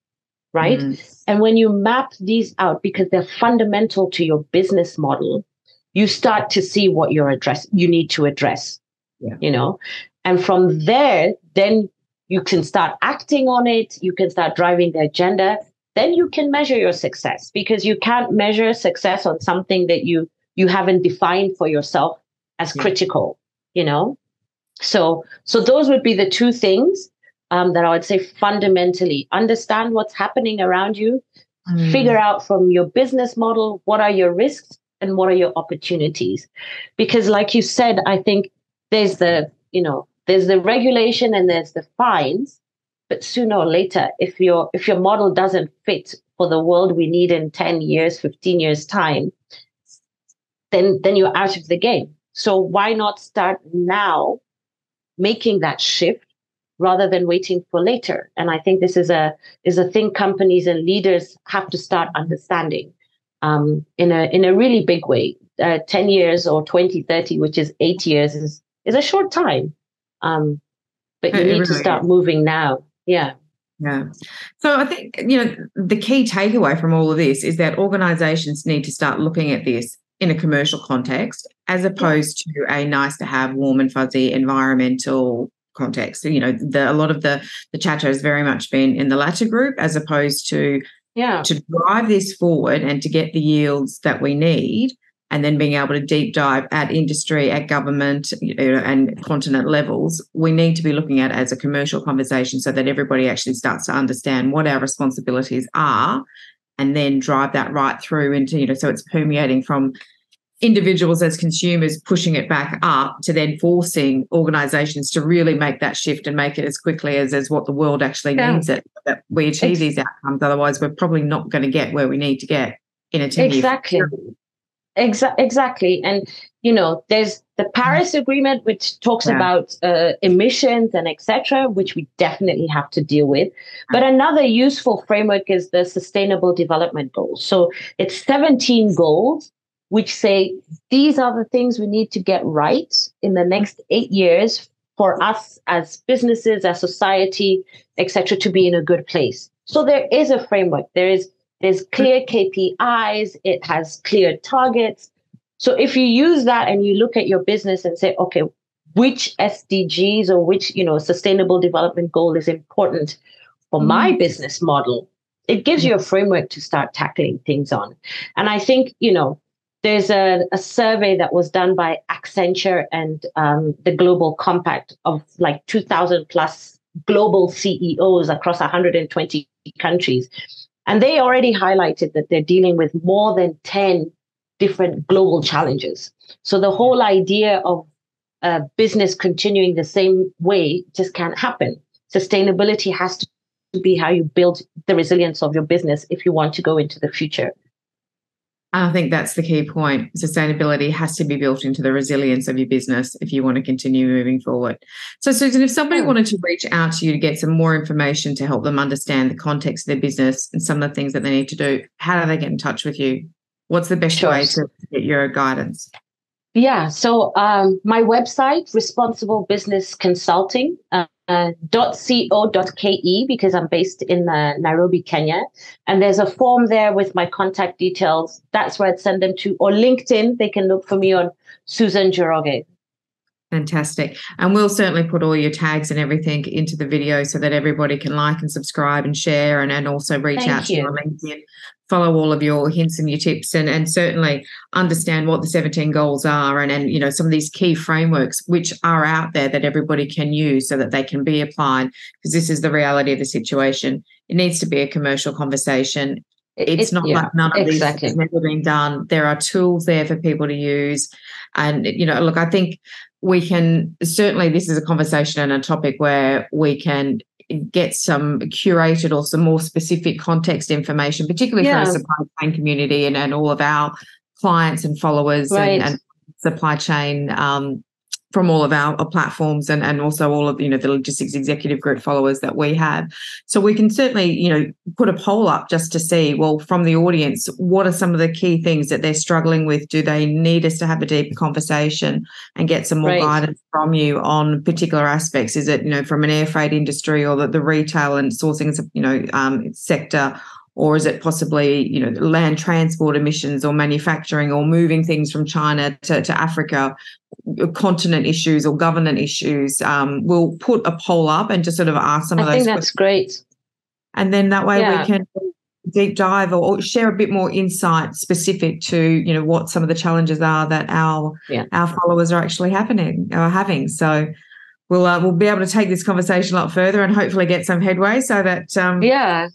Right. 0.54 0.80
Mm. 0.80 1.22
And 1.27 1.39
when 1.39 1.58
you 1.58 1.70
map 1.70 2.13
these 2.20 2.56
out, 2.58 2.82
because 2.82 3.10
they're 3.10 3.24
fundamental 3.24 4.10
to 4.12 4.25
your 4.25 4.44
business 4.51 4.98
model, 4.98 5.46
you 5.94 6.08
start 6.08 6.50
to 6.51 6.62
see 6.62 6.89
what 6.89 7.12
you're 7.12 7.30
address 7.30 7.68
you 7.72 7.88
need 7.88 8.10
to 8.12 8.25
address. 8.25 8.80
Yeah. 9.20 9.36
You 9.39 9.51
know, 9.51 9.80
and 10.25 10.44
from 10.44 10.86
there, 10.86 11.34
then 11.54 11.89
you 12.27 12.42
can 12.42 12.63
start 12.63 12.98
acting 13.01 13.48
on 13.48 13.68
it, 13.68 13.98
you 14.01 14.13
can 14.13 14.30
start 14.30 14.56
driving 14.56 14.92
the 14.92 15.00
agenda, 15.00 15.58
then 15.96 16.13
you 16.13 16.30
can 16.30 16.51
measure 16.51 16.77
your 16.77 16.94
success 16.94 17.50
because 17.54 17.86
you 17.86 17.98
can't 17.98 18.32
measure 18.32 18.74
success 18.74 19.25
on 19.25 19.39
something 19.39 19.88
that 19.88 20.06
you 20.06 20.30
you 20.58 20.68
haven't 20.68 21.04
defined 21.04 21.56
for 21.56 21.68
yourself 21.68 22.20
as 22.60 22.76
yeah. 22.76 22.82
critical, 22.82 23.40
you 23.74 23.86
know? 23.86 24.18
So 24.82 25.24
so 25.46 25.62
those 25.62 25.88
would 25.88 26.04
be 26.04 26.14
the 26.14 26.30
two 26.30 26.52
things 26.52 27.10
um, 27.52 27.72
that 27.74 27.86
I 27.86 27.90
would 27.92 28.04
say 28.04 28.20
fundamentally 28.20 29.28
understand 29.32 29.94
what's 29.94 30.14
happening 30.14 30.60
around 30.60 30.98
you, 30.98 31.24
mm. 31.70 31.92
figure 31.92 32.18
out 32.18 32.46
from 32.46 32.72
your 32.72 32.86
business 32.86 33.38
model 33.38 33.82
what 33.86 34.02
are 34.02 34.12
your 34.12 34.34
risks 34.34 34.78
and 35.00 35.16
what 35.16 35.30
are 35.30 35.36
your 35.36 35.54
opportunities. 35.56 36.48
Because 36.98 37.30
like 37.30 37.56
you 37.56 37.62
said, 37.62 38.00
I 38.06 38.18
think 38.18 38.52
there's 38.92 39.18
the, 39.18 39.50
you 39.72 39.82
know, 39.82 40.08
there's 40.26 40.48
the 40.48 40.60
regulation 40.60 41.34
and 41.34 41.50
there's 41.50 41.72
the 41.72 41.88
fines 41.98 42.60
but 43.10 43.24
sooner 43.24 43.56
or 43.56 43.66
later 43.66 44.10
if 44.20 44.40
your 44.40 44.70
if 44.74 44.88
your 44.88 45.00
model 45.00 45.34
doesn't 45.34 45.72
fit 45.86 46.16
for 46.38 46.48
the 46.48 46.64
world 46.64 46.96
we 46.96 47.08
need 47.08 47.32
in 47.32 47.50
10 47.50 47.82
years 47.82 48.20
15 48.20 48.60
years 48.60 48.86
time 48.86 49.32
then 50.71 51.00
then 51.03 51.15
you're 51.15 51.36
out 51.36 51.57
of 51.57 51.67
the 51.67 51.77
game 51.77 52.13
so 52.33 52.57
why 52.57 52.93
not 52.93 53.19
start 53.19 53.59
now 53.74 54.39
making 55.17 55.60
that 55.60 55.82
shift 55.82 56.25
rather 56.80 57.10
than 57.10 57.27
waiting 57.27 57.63
for 57.71 57.82
later 57.82 58.30
and 58.38 58.51
i 58.51 58.60
think 58.60 58.80
this 58.80 58.97
is 58.97 59.10
a 59.10 59.34
is 59.63 59.77
a 59.77 59.89
thing 59.89 60.12
companies 60.12 60.67
and 60.67 60.86
leaders 60.86 61.38
have 61.47 61.67
to 61.69 61.77
start 61.77 62.10
understanding 62.15 62.93
um, 63.43 63.86
in 63.97 64.12
a 64.12 64.25
in 64.32 64.45
a 64.45 64.56
really 64.56 64.84
big 64.84 65.08
way 65.08 65.36
uh, 65.62 65.80
10 65.88 66.10
years 66.10 66.47
or 66.47 66.63
20 66.63 67.03
30 67.03 67.39
which 67.39 67.58
is 67.58 67.73
8 67.80 68.06
years 68.06 68.36
is 68.36 68.62
is 68.86 68.95
a 68.95 69.01
short 69.01 69.32
time 69.32 69.73
um, 70.21 70.62
but 71.21 71.34
you 71.34 71.43
need 71.43 71.65
to 71.65 71.73
start 71.73 72.03
moving 72.03 72.43
now. 72.43 72.84
Yeah. 73.06 73.34
Yeah. 73.80 74.06
So 74.60 74.75
I 74.75 74.86
think, 74.86 75.17
you 75.17 75.43
know, 75.43 75.56
the 75.75 75.97
key 75.97 76.25
takeaway 76.25 76.80
from 76.80 76.93
all 76.93 77.12
of 77.12 77.17
this 77.17 77.43
is 77.43 77.58
that 77.58 77.77
organizations 77.77 78.65
need 78.65 78.84
to 78.86 78.91
start 78.91 79.19
looking 79.19 79.51
at 79.51 79.65
this 79.65 79.97
in 80.19 80.32
a 80.32 80.36
commercial 80.36 80.80
context 80.80 81.47
as 81.67 81.86
opposed 81.86 82.38
to 82.38 82.65
a 82.69 82.86
nice 82.86 83.17
to 83.17 83.25
have 83.25 83.53
warm 83.53 83.80
and 83.80 83.91
fuzzy 83.91 84.32
environmental 84.32 85.51
context. 85.75 86.23
So, 86.23 86.30
you 86.30 86.39
know, 86.39 86.53
the, 86.53 86.91
a 86.91 86.93
lot 86.93 87.12
of 87.12 87.21
the 87.21 87.47
the 87.71 87.77
chatter 87.77 88.08
has 88.08 88.21
very 88.21 88.43
much 88.43 88.71
been 88.71 88.95
in 88.95 89.10
the 89.10 89.15
latter 89.15 89.47
group 89.47 89.75
as 89.77 89.95
opposed 89.95 90.49
to 90.49 90.82
yeah 91.15 91.43
to 91.43 91.63
drive 91.69 92.08
this 92.08 92.34
forward 92.34 92.82
and 92.82 93.01
to 93.01 93.10
get 93.10 93.34
the 93.34 93.39
yields 93.39 93.99
that 93.99 94.21
we 94.21 94.34
need 94.34 94.91
and 95.30 95.43
then 95.43 95.58
being 95.58 95.73
able 95.73 95.89
to 95.89 95.99
deep 95.99 96.34
dive 96.34 96.65
at 96.71 96.89
industry, 96.89 97.51
at 97.51 97.67
government, 97.67 98.32
you 98.41 98.56
know, 98.56 98.77
and 98.77 99.21
continent 99.23 99.67
levels, 99.67 100.25
we 100.34 100.51
need 100.51 100.75
to 100.77 100.82
be 100.82 100.93
looking 100.93 101.19
at 101.19 101.32
as 101.32 101.51
a 101.51 101.58
commercial 101.58 102.01
conversation 102.01 102.62
so 102.62 102.71
that 102.71 102.88
everybody 102.88 103.27
actually 103.27 103.53
starts 103.53 103.86
to 103.88 103.91
understand 103.91 104.53
what 104.53 104.67
our 104.67 104.80
responsibilities 104.80 105.67
are 105.73 106.23
and 106.78 106.96
then 106.96 107.20
drive 107.20 107.54
that 107.54 107.72
right 107.72 108.02
through 108.02 108.34
into, 108.34 108.60
you 108.60 108.68
know, 108.68 108.74
so 108.74 108.90
it's 108.90 109.04
permeating 109.04 109.63
from 109.63 109.94
individuals 110.60 111.22
as 111.22 111.38
consumers 111.38 112.02
pushing 112.02 112.36
it 112.36 112.50
back 112.50 112.80
up 112.82 113.18
to 113.22 113.32
then 113.32 113.60
forcing 113.60 114.28
organizations 114.32 115.12
to 115.12 115.22
really 115.22 115.54
make 115.54 115.80
that 115.80 115.96
shift 115.96 116.26
and 116.26 116.36
make 116.36 116.58
it 116.58 116.66
as 116.66 116.80
quickly 116.80 117.18
as, 117.18 117.32
as 117.34 117.50
what 117.50 117.66
the 117.66 117.72
world 117.72 118.02
actually 118.02 118.34
yeah. 118.34 118.54
needs 118.54 118.68
it 118.68 118.84
that 119.06 119.24
we 119.30 119.48
achieve 119.48 119.78
these 119.78 120.00
outcomes 120.00 120.42
otherwise 120.42 120.82
we're 120.82 120.90
probably 120.90 121.22
not 121.22 121.48
going 121.50 121.62
to 121.62 121.70
get 121.70 121.94
where 121.94 122.08
we 122.08 122.18
need 122.18 122.40
to 122.40 122.48
get 122.48 122.80
in 123.12 123.22
a 123.22 123.30
10 123.30 123.52
exactly 123.52 124.02
Exa- 124.98 125.36
exactly. 125.38 126.02
And, 126.04 126.28
you 126.67 126.73
know, 126.73 127.01
there's 127.08 127.41
the 127.56 127.63
mm-hmm. 127.63 127.82
Paris 127.82 128.13
Agreement, 128.13 128.65
which 128.65 128.99
talks 128.99 129.25
yeah. 129.25 129.36
about 129.38 129.73
uh, 129.82 130.12
emissions 130.21 130.93
and 130.93 131.08
etc., 131.08 131.69
which 131.69 131.95
we 131.95 132.06
definitely 132.17 132.67
have 132.67 132.89
to 132.89 133.01
deal 133.01 133.27
with. 133.27 133.47
But 133.89 134.03
mm-hmm. 134.03 134.15
another 134.15 134.41
useful 134.43 135.03
framework 135.08 135.49
is 135.49 135.69
the 135.69 135.86
Sustainable 135.86 136.53
Development 136.53 137.10
Goals. 137.13 137.45
So 137.45 137.71
it's 137.97 138.21
17 138.21 138.95
goals 138.95 139.51
which 139.89 140.13
say 140.13 140.53
these 140.89 141.17
are 141.17 141.34
the 141.34 141.49
things 141.49 141.80
we 141.80 141.88
need 141.88 142.12
to 142.12 142.19
get 142.19 142.43
right 142.43 142.93
in 143.21 143.34
the 143.36 143.45
next 143.45 143.75
mm-hmm. 143.77 143.95
eight 143.95 144.12
years 144.12 144.69
for 144.97 145.23
us 145.23 145.58
as 145.67 146.03
businesses, 146.12 146.65
as 146.65 146.82
society, 146.82 147.63
etc., 147.97 148.36
to 148.36 148.49
be 148.49 148.67
in 148.67 148.75
a 148.75 148.82
good 148.82 149.08
place. 149.08 149.49
So 149.63 149.86
there 149.86 150.06
is 150.12 150.32
a 150.32 150.45
framework. 150.47 150.88
There 150.95 151.10
is 151.10 151.30
there's 151.62 151.86
clear 151.91 152.21
KPIs, 152.25 153.38
it 153.43 153.65
has 153.65 154.01
clear 154.03 154.38
targets. 154.38 155.10
So 155.58 155.74
if 155.74 155.96
you 155.96 156.06
use 156.06 156.46
that 156.46 156.67
and 156.67 156.86
you 156.86 156.93
look 156.93 157.17
at 157.17 157.28
your 157.28 157.43
business 157.43 157.86
and 157.86 157.98
say, 157.98 158.15
okay, 158.20 158.43
which 158.93 159.36
SDGs 159.38 160.30
or 160.30 160.46
which, 160.46 160.76
you 160.76 160.84
know, 160.84 160.98
sustainable 160.98 161.60
development 161.60 162.12
goal 162.12 162.36
is 162.36 162.48
important 162.48 163.17
for 163.70 163.82
my 163.82 164.12
mm. 164.12 164.20
business 164.20 164.62
model, 164.62 165.10
it 165.48 165.65
gives 165.65 165.84
you 165.84 165.96
a 165.96 166.00
framework 166.00 166.50
to 166.50 166.62
start 166.62 166.93
tackling 166.93 167.39
things 167.46 167.72
on. 167.72 167.96
And 168.36 168.50
I 168.50 168.60
think, 168.60 168.93
you 169.00 169.13
know, 169.13 169.39
there's 169.84 170.10
a, 170.10 170.41
a 170.52 170.58
survey 170.58 171.17
that 171.17 171.34
was 171.34 171.50
done 171.50 171.76
by 171.76 172.00
Accenture 172.10 172.86
and 172.91 173.26
um, 173.36 173.76
the 173.84 173.96
Global 173.96 174.34
Compact 174.36 174.98
of 175.06 175.24
like 175.38 175.65
2,000 175.67 176.28
plus 176.30 176.78
global 177.06 177.50
CEOs 177.50 178.30
across 178.30 178.60
120 178.60 179.48
countries. 179.80 180.30
And 180.88 181.02
they 181.02 181.20
already 181.20 181.54
highlighted 181.54 182.13
that 182.13 182.30
they're 182.30 182.41
dealing 182.41 182.78
with 182.78 182.91
more 183.04 183.36
than 183.36 183.60
10 183.63 184.12
different 184.60 185.08
global 185.08 185.41
challenges. 185.41 186.12
So 186.43 186.60
the 186.60 186.72
whole 186.72 187.02
idea 187.02 187.60
of 187.60 187.86
a 188.41 188.62
business 188.78 189.15
continuing 189.15 189.76
the 189.76 189.84
same 189.84 190.32
way 190.39 190.84
just 190.96 191.13
can't 191.13 191.38
happen. 191.38 191.80
Sustainability 192.13 192.96
has 192.96 193.17
to 193.17 193.28
be 193.82 193.96
how 193.96 194.10
you 194.10 194.24
build 194.24 194.62
the 194.86 194.96
resilience 194.96 195.41
of 195.41 195.54
your 195.54 195.63
business 195.63 196.06
if 196.10 196.26
you 196.26 196.32
want 196.32 196.54
to 196.54 196.62
go 196.62 196.78
into 196.78 197.00
the 197.00 197.10
future. 197.10 197.52
I 198.74 198.91
think 198.91 199.12
that's 199.12 199.34
the 199.34 199.43
key 199.43 199.67
point. 199.67 200.12
Sustainability 200.17 200.91
has 200.91 201.15
to 201.15 201.24
be 201.24 201.38
built 201.38 201.63
into 201.63 201.82
the 201.82 201.93
resilience 201.93 202.48
of 202.48 202.58
your 202.58 202.67
business 202.67 203.15
if 203.22 203.32
you 203.32 203.41
want 203.41 203.56
to 203.56 203.63
continue 203.63 204.08
moving 204.08 204.41
forward. 204.41 204.78
So, 205.22 205.32
Susan, 205.32 205.62
if 205.62 205.72
somebody 205.72 206.02
wanted 206.02 206.26
to 206.28 206.38
reach 206.41 206.65
out 206.72 206.93
to 206.93 207.06
you 207.06 207.13
to 207.13 207.17
get 207.17 207.39
some 207.39 207.52
more 207.52 207.76
information 207.76 208.36
to 208.36 208.46
help 208.46 208.63
them 208.63 208.78
understand 208.78 209.32
the 209.32 209.36
context 209.36 209.88
of 209.88 209.93
their 209.93 210.02
business 210.02 210.50
and 210.52 210.62
some 210.62 210.84
of 210.84 210.89
the 210.89 210.96
things 210.96 211.13
that 211.13 211.24
they 211.24 211.32
need 211.32 211.48
to 211.48 211.56
do, 211.56 211.86
how 211.98 212.20
do 212.20 212.28
they 212.28 212.38
get 212.38 212.52
in 212.52 212.58
touch 212.58 212.84
with 212.84 213.00
you? 213.00 213.30
What's 213.67 213.89
the 213.89 213.97
best 213.97 214.17
sure. 214.17 214.32
way 214.32 214.45
to 214.45 214.67
get 214.91 215.03
your 215.03 215.27
guidance? 215.27 215.89
Yeah. 216.53 216.88
So 216.88 217.34
um, 217.36 217.80
my 217.84 218.01
website, 218.01 218.73
Responsible 218.73 219.45
Business 219.47 219.93
Consulting. 219.93 220.77
Uh, 220.91 221.06
uh, 221.27 221.51
.co.ke 221.71 223.27
because 223.27 223.53
I'm 223.53 223.67
based 223.67 224.01
in 224.03 224.30
uh, 224.30 224.53
Nairobi, 224.60 225.01
Kenya. 225.01 225.41
And 225.86 226.01
there's 226.01 226.19
a 226.19 226.25
form 226.25 226.67
there 226.67 226.93
with 226.93 227.13
my 227.15 227.25
contact 227.25 227.80
details. 227.80 228.41
That's 228.53 228.80
where 228.80 228.89
I'd 228.89 228.99
send 228.99 229.21
them 229.21 229.34
to. 229.39 229.56
Or 229.60 229.71
LinkedIn, 229.71 230.38
they 230.38 230.49
can 230.49 230.67
look 230.67 230.88
for 230.88 230.97
me 230.97 231.13
on 231.13 231.32
Susan 231.65 232.12
Njoroge. 232.12 232.65
Fantastic. 233.51 234.17
And 234.39 234.53
we'll 234.53 234.69
certainly 234.69 235.03
put 235.03 235.23
all 235.23 235.36
your 235.36 235.51
tags 235.51 235.89
and 235.89 235.99
everything 235.99 236.45
into 236.47 236.75
the 236.75 236.86
video 236.86 237.23
so 237.23 237.39
that 237.39 237.53
everybody 237.53 237.97
can 237.97 238.13
like 238.13 238.39
and 238.39 238.51
subscribe 238.51 239.06
and 239.06 239.15
share 239.15 239.62
and, 239.62 239.71
and 239.71 239.88
also 239.88 240.19
reach 240.19 240.39
Thank 240.39 240.51
out 240.51 240.69
you. 240.69 240.77
to 240.77 240.82
you 240.82 240.88
on 240.88 240.95
LinkedIn, 240.95 241.41
follow 241.89 242.15
all 242.15 242.34
of 242.34 242.43
your 242.43 242.69
hints 242.69 243.00
and 243.00 243.10
your 243.10 243.19
tips 243.19 243.56
and, 243.56 243.69
and 243.69 243.91
certainly 243.91 244.45
understand 244.73 245.28
what 245.28 245.41
the 245.41 245.47
17 245.47 245.91
goals 245.91 246.26
are 246.26 246.60
and, 246.60 246.71
and 246.71 246.89
you 246.91 247.00
know 247.00 247.10
some 247.10 247.26
of 247.26 247.32
these 247.32 247.50
key 247.50 247.73
frameworks 247.73 248.45
which 248.47 248.73
are 248.84 249.06
out 249.06 249.34
there 249.34 249.47
that 249.47 249.65
everybody 249.65 250.06
can 250.06 250.34
use 250.34 250.67
so 250.67 250.78
that 250.78 250.91
they 250.91 251.04
can 251.04 251.23
be 251.23 251.41
applied 251.41 251.89
because 252.21 252.34
this 252.34 252.50
is 252.50 252.62
the 252.62 252.71
reality 252.71 253.13
of 253.13 253.19
the 253.19 253.26
situation. 253.26 254.04
It 254.28 254.36
needs 254.36 254.60
to 254.60 254.65
be 254.65 254.80
a 254.80 254.88
commercial 254.88 255.34
conversation 255.34 256.23
it's 256.58 256.91
it, 256.91 256.95
not 256.95 257.08
yeah, 257.08 257.21
like 257.21 257.36
none 257.36 257.52
of 257.52 257.67
exactly. 257.67 258.08
these 258.08 258.12
has 258.12 258.17
never 258.17 258.41
been 258.41 258.63
done. 258.63 259.06
There 259.08 259.28
are 259.28 259.36
tools 259.36 259.86
there 259.86 260.06
for 260.06 260.15
people 260.15 260.47
to 260.47 260.54
use. 260.56 261.08
And, 261.56 261.86
you 261.86 262.06
know, 262.06 262.19
look, 262.19 262.36
I 262.36 262.50
think 262.50 262.80
we 263.21 263.45
can 263.47 263.95
certainly 264.04 264.50
this 264.50 264.69
is 264.69 264.78
a 264.78 264.82
conversation 264.82 265.41
and 265.41 265.52
a 265.52 265.60
topic 265.60 265.95
where 266.00 266.50
we 266.52 266.80
can 266.80 267.19
get 267.71 267.95
some 267.95 268.39
curated 268.39 269.15
or 269.15 269.25
some 269.25 269.41
more 269.41 269.60
specific 269.60 270.19
context 270.19 270.69
information, 270.71 271.27
particularly 271.27 271.67
yeah. 271.67 271.83
for 271.83 271.93
the 271.93 271.99
supply 271.99 272.15
chain 272.41 272.53
community 272.53 273.05
and, 273.05 273.15
and 273.15 273.33
all 273.33 273.49
of 273.49 273.62
our 273.62 273.93
clients 274.39 274.83
and 274.83 274.99
followers 274.99 275.51
right. 275.51 275.81
and, 275.81 275.83
and, 275.83 275.99
supply 276.39 276.75
chain 276.75 277.31
um, 277.31 277.83
from 278.32 278.50
all 278.50 278.63
of 278.63 278.74
our, 278.74 278.96
our, 278.96 279.08
platforms 279.08 279.70
and, 279.70 279.84
and 279.84 280.02
also 280.02 280.32
all 280.32 280.50
of 280.50 280.60
you 280.60 280.68
know 280.68 280.78
the 280.78 280.90
logistics 280.90 281.34
executive 281.34 281.80
group 281.80 282.00
followers 282.00 282.42
that 282.42 282.56
we 282.56 282.74
have. 282.74 283.10
So 283.46 283.62
we 283.62 283.74
can 283.74 283.90
certainly 283.90 284.32
you 284.32 284.50
know 284.50 284.72
put 284.98 285.10
a 285.10 285.13
poll 285.13 285.48
up 285.48 285.70
just 285.70 285.92
to 285.94 286.00
see 286.00 286.34
well 286.34 286.60
from 286.60 286.84
the 286.84 286.96
audience 286.96 287.48
what 287.58 287.88
are 287.88 287.92
some 287.92 288.13
of 288.13 288.20
the 288.20 288.32
key 288.32 288.62
things 288.62 288.90
that 288.90 289.02
they're 289.02 289.13
struggling 289.13 289.66
with? 289.66 289.88
Do 289.88 290.02
they 290.02 290.26
need 290.26 290.66
us 290.66 290.78
to 290.80 290.88
have 290.88 291.02
a 291.02 291.06
deeper 291.06 291.36
conversation 291.36 292.26
and 292.56 292.68
get 292.68 292.86
some 292.86 293.00
more 293.00 293.12
right. 293.12 293.22
guidance 293.22 293.62
from 293.72 293.94
you 293.94 294.20
on 294.20 294.63
particular 294.63 295.06
aspects? 295.06 295.56
Is 295.56 295.68
it 295.68 295.84
you 295.84 295.90
know 295.90 296.04
from 296.04 296.24
an 296.24 296.30
air 296.30 296.46
freight 296.46 296.74
industry 296.74 297.26
or 297.26 297.36
the, 297.36 297.48
the 297.48 297.62
retail 297.62 298.18
and 298.18 298.32
sourcing 298.32 298.78
you 298.94 299.02
know 299.02 299.26
um, 299.34 299.74
sector 299.74 300.40
or 300.78 300.96
is 300.96 301.08
it 301.08 301.22
possibly 301.22 301.88
you 301.88 302.00
know 302.00 302.12
land 302.22 302.58
transport 302.58 303.16
emissions 303.16 303.66
or 303.66 303.74
manufacturing 303.74 304.52
or 304.52 304.63
moving 304.63 305.04
things 305.04 305.32
from 305.32 305.46
china 305.46 305.98
to, 306.02 306.22
to 306.22 306.40
africa? 306.40 306.96
Continent 307.74 308.26
issues 308.26 308.66
or 308.66 308.78
governance 308.78 309.20
issues 309.20 309.82
um, 309.82 310.22
we'll 310.24 310.56
put 310.60 310.86
a 310.86 310.98
poll 310.98 311.28
up 311.28 311.50
and 311.50 311.63
just 311.63 311.78
sort 311.78 311.90
of 311.90 311.96
ask 311.96 312.30
some 312.30 312.40
I 312.40 312.42
of 312.42 312.48
those 312.48 312.54
I 312.54 312.58
think 312.58 312.68
that's 312.68 312.92
great. 312.92 313.44
And 314.13 314.34
then 314.34 314.50
that 314.50 314.66
way 314.66 314.80
yeah. 314.80 315.02
we 315.02 315.06
can 315.06 315.28
deep 315.90 316.16
dive 316.16 316.54
or, 316.54 316.82
share 316.82 317.10
a 317.10 317.16
bit 317.16 317.30
more 317.30 317.52
insight 317.52 318.13
specific 318.16 318.82
to 318.82 319.00
you 319.00 319.34
know 319.34 319.44
what 319.44 319.70
some 319.70 319.84
of 319.84 319.90
the 319.90 319.96
challenges 319.96 320.42
are 320.42 320.68
that 320.68 320.86
our 320.90 321.40
yeah. 321.50 321.66
our 321.72 321.88
followers 321.88 322.32
are 322.32 322.42
actually 322.42 322.70
happening 322.70 323.30
are 323.32 323.50
having. 323.50 323.88
So 323.88 324.28
we'll 324.90 325.06
uh, 325.06 325.20
we'll 325.20 325.32
be 325.32 325.48
able 325.48 325.66
to 325.66 325.72
take 325.72 325.90
this 325.90 326.04
conversation 326.04 326.56
a 326.56 326.62
lot 326.62 326.72
further 326.72 327.04
and 327.04 327.13
hopefully 327.13 327.46
get 327.46 327.66
some 327.66 327.82
headway 327.82 328.22
so 328.22 328.44
that 328.44 328.76
um, 328.78 329.02
yeah 329.02 329.48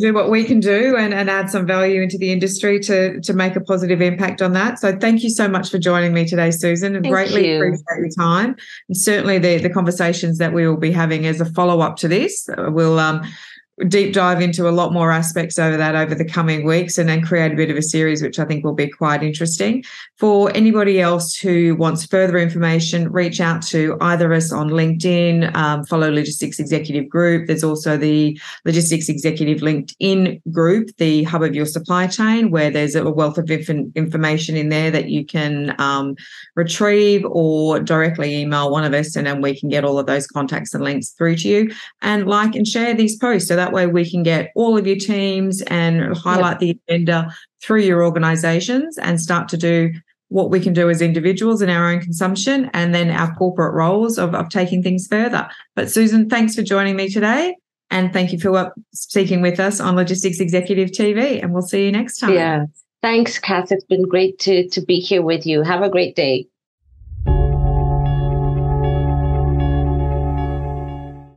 do 0.00 0.12
what 0.12 0.28
we 0.30 0.44
can 0.44 0.58
do 0.58 0.96
and, 0.96 1.14
and 1.14 1.30
add 1.30 1.50
some 1.50 1.66
value 1.66 2.02
into 2.02 2.18
the 2.18 2.32
industry 2.32 2.80
to 2.80 3.20
to 3.20 3.32
make 3.32 3.54
a 3.54 3.60
positive 3.60 4.00
impact 4.00 4.42
on 4.42 4.52
that. 4.52 4.78
So 4.78 4.96
thank 4.96 5.22
you 5.22 5.30
so 5.30 5.48
much 5.48 5.70
for 5.70 5.78
joining 5.78 6.12
me 6.12 6.26
today, 6.26 6.50
Susan, 6.50 6.96
and 6.96 7.04
thank 7.04 7.14
greatly 7.14 7.48
you. 7.48 7.56
appreciate 7.56 7.98
your 7.98 8.10
time. 8.10 8.56
And 8.88 8.96
certainly 8.96 9.38
the 9.38 9.58
the 9.58 9.70
conversations 9.70 10.38
that 10.38 10.52
we 10.52 10.66
will 10.66 10.76
be 10.76 10.90
having 10.90 11.26
as 11.26 11.40
a 11.40 11.44
follow 11.44 11.80
up 11.80 11.96
to 11.98 12.08
this, 12.08 12.48
will 12.56 12.98
um, 12.98 13.22
deep 13.86 14.12
dive 14.12 14.40
into 14.40 14.68
a 14.68 14.70
lot 14.70 14.92
more 14.92 15.12
aspects 15.12 15.58
over 15.58 15.76
that 15.76 15.94
over 15.94 16.14
the 16.14 16.24
coming 16.24 16.64
weeks 16.66 16.98
and 16.98 17.08
then 17.08 17.22
create 17.22 17.52
a 17.52 17.56
bit 17.56 17.70
of 17.70 17.76
a 17.76 17.82
series 17.82 18.22
which 18.22 18.38
i 18.38 18.44
think 18.44 18.64
will 18.64 18.74
be 18.74 18.88
quite 18.88 19.22
interesting. 19.22 19.84
For 20.16 20.50
anybody 20.56 21.00
else 21.00 21.36
who 21.36 21.76
wants 21.76 22.04
further 22.06 22.38
information 22.38 23.12
reach 23.12 23.40
out 23.40 23.62
to 23.68 23.96
either 24.00 24.32
us 24.32 24.52
on 24.52 24.70
linkedin 24.70 25.54
um, 25.54 25.84
follow 25.84 26.10
logistics 26.10 26.58
executive 26.58 27.08
group. 27.08 27.46
There's 27.46 27.64
also 27.64 27.96
the 27.96 28.38
logistics 28.64 29.08
executive 29.08 29.58
linkedin 29.58 30.40
group 30.50 30.88
the 30.96 31.22
hub 31.24 31.42
of 31.42 31.54
your 31.54 31.66
supply 31.66 32.06
chain 32.06 32.50
where 32.50 32.70
there's 32.70 32.94
a 32.94 33.08
wealth 33.10 33.38
of 33.38 33.50
inf- 33.50 33.68
information 33.94 34.56
in 34.56 34.70
there 34.70 34.90
that 34.90 35.08
you 35.08 35.24
can 35.24 35.74
um, 35.80 36.16
retrieve 36.56 37.24
or 37.26 37.78
directly 37.80 38.40
email 38.40 38.70
one 38.70 38.84
of 38.84 38.92
us 38.92 39.14
and 39.14 39.26
then 39.26 39.40
we 39.40 39.58
can 39.58 39.68
get 39.68 39.84
all 39.84 39.98
of 39.98 40.06
those 40.06 40.26
contacts 40.26 40.74
and 40.74 40.82
links 40.82 41.10
through 41.10 41.36
to 41.36 41.48
you. 41.48 41.70
And 42.02 42.26
like 42.26 42.54
and 42.54 42.66
share 42.66 42.94
these 42.94 43.16
posts. 43.16 43.48
So 43.48 43.56
that 43.56 43.67
that 43.68 43.74
way 43.74 43.86
we 43.86 44.08
can 44.08 44.22
get 44.22 44.50
all 44.54 44.76
of 44.76 44.86
your 44.86 44.96
teams 44.96 45.62
and 45.62 46.16
highlight 46.16 46.60
yep. 46.60 46.60
the 46.60 46.80
agenda 46.88 47.34
through 47.62 47.82
your 47.82 48.04
organizations 48.04 48.98
and 48.98 49.20
start 49.20 49.48
to 49.48 49.56
do 49.56 49.92
what 50.28 50.50
we 50.50 50.60
can 50.60 50.72
do 50.72 50.90
as 50.90 51.00
individuals 51.00 51.62
in 51.62 51.70
our 51.70 51.90
own 51.90 52.00
consumption 52.00 52.70
and 52.74 52.94
then 52.94 53.10
our 53.10 53.34
corporate 53.34 53.74
roles 53.74 54.18
of, 54.18 54.34
of 54.34 54.48
taking 54.48 54.82
things 54.82 55.06
further. 55.06 55.48
But 55.74 55.90
Susan, 55.90 56.28
thanks 56.28 56.54
for 56.54 56.62
joining 56.62 56.96
me 56.96 57.08
today. 57.08 57.56
And 57.90 58.12
thank 58.12 58.32
you 58.32 58.38
for 58.38 58.74
speaking 58.92 59.40
with 59.40 59.58
us 59.58 59.80
on 59.80 59.96
Logistics 59.96 60.40
Executive 60.40 60.90
TV. 60.90 61.42
And 61.42 61.52
we'll 61.52 61.62
see 61.62 61.86
you 61.86 61.92
next 61.92 62.18
time. 62.18 62.34
Yeah. 62.34 62.66
Thanks, 63.00 63.38
Kath. 63.38 63.72
It's 63.72 63.84
been 63.84 64.06
great 64.06 64.38
to, 64.40 64.68
to 64.68 64.80
be 64.82 65.00
here 65.00 65.22
with 65.22 65.46
you. 65.46 65.62
Have 65.62 65.82
a 65.82 65.88
great 65.88 66.14
day. 66.14 66.46